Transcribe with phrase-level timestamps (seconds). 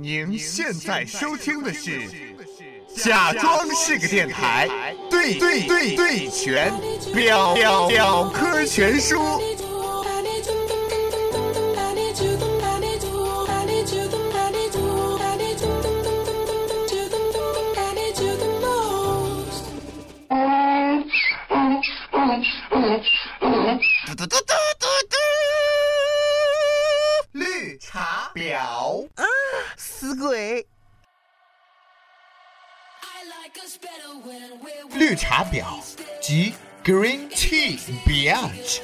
[0.00, 1.90] 您现在收听的是
[3.04, 4.68] 《假装是个电台》，
[5.10, 6.72] 对对对对全
[7.12, 9.18] 表表表科全书。
[24.06, 25.16] 嘟嘟嘟嘟嘟嘟，
[27.32, 28.77] 绿茶婊。
[34.94, 35.64] 绿茶婊
[36.20, 36.52] 即
[36.84, 38.78] Green Tea Bitch，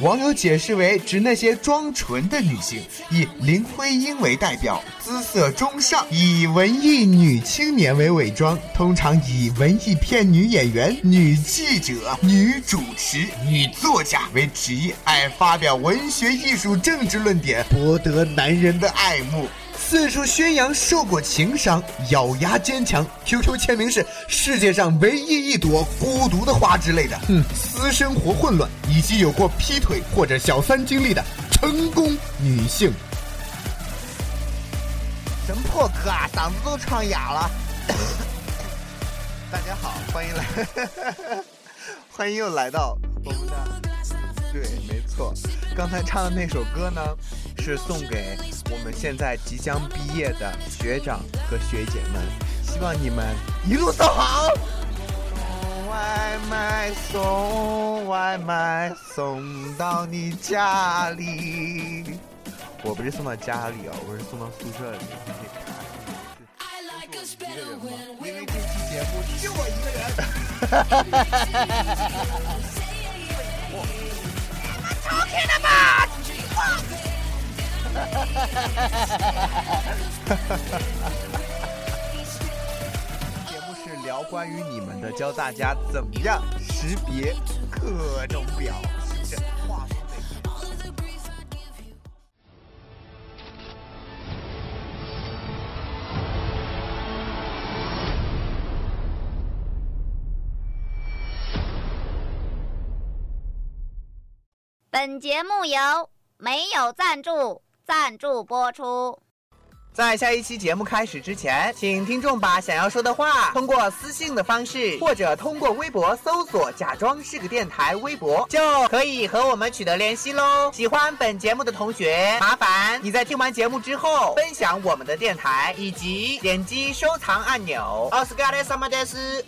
[0.00, 19.48] 网友解释为指那些装纯的女性，以林徽因为代表，姿色中上，以文艺女青年为伪装，通常以文艺片女演员、女记者、女主持、女作家为职业，爱发表文学、艺术、政治论点，博得男人的爱慕。
[19.90, 23.04] 四处宣扬受过情伤，咬牙坚强。
[23.24, 27.18] QQ 签名是世界上唯一一朵孤独的花之类的。
[27.28, 32.92] 嗯，私生活混乱，以及有过劈腿或者小三经历的成功女性。
[35.44, 37.50] 什么破歌啊，嗓子都唱哑了。
[39.50, 40.44] 大家好，欢迎来，
[42.16, 43.54] 欢迎又来到我们的。
[44.52, 45.34] 对，没错，
[45.76, 47.00] 刚才唱的那首歌呢，
[47.60, 48.38] 是送给
[48.70, 52.22] 我们现在即将毕业的学长和学姐们，
[52.64, 53.36] 希望你们
[53.68, 54.48] 一路走好。
[55.36, 62.18] 送外卖，送外卖，送到你家里。
[62.82, 64.98] 我不是送到家里哦，我是送到宿舍里。
[67.02, 67.84] 一个人吗？
[68.24, 70.00] 因为这期节目就我一个人。
[83.46, 87.34] 节目是聊关于你们的，教大家怎么样识别
[87.70, 88.74] 各种表，
[89.06, 89.36] 是不是？
[89.66, 89.96] 画风
[104.92, 109.18] 本节目由没有赞助赞助播出。
[109.92, 120.70] 在下一期节目开始之前，请听众把想要说的话通过私信的方式，或者通过微博搜索“假装是个电台”微博，就可以和我们取得联系喽。
[120.72, 128.08] 喜欢本节目的同学，麻烦你在听完节目之后分享我们的电台，以及点击收藏按钮。
[128.12, 129.44] 奥斯卡的萨马德斯。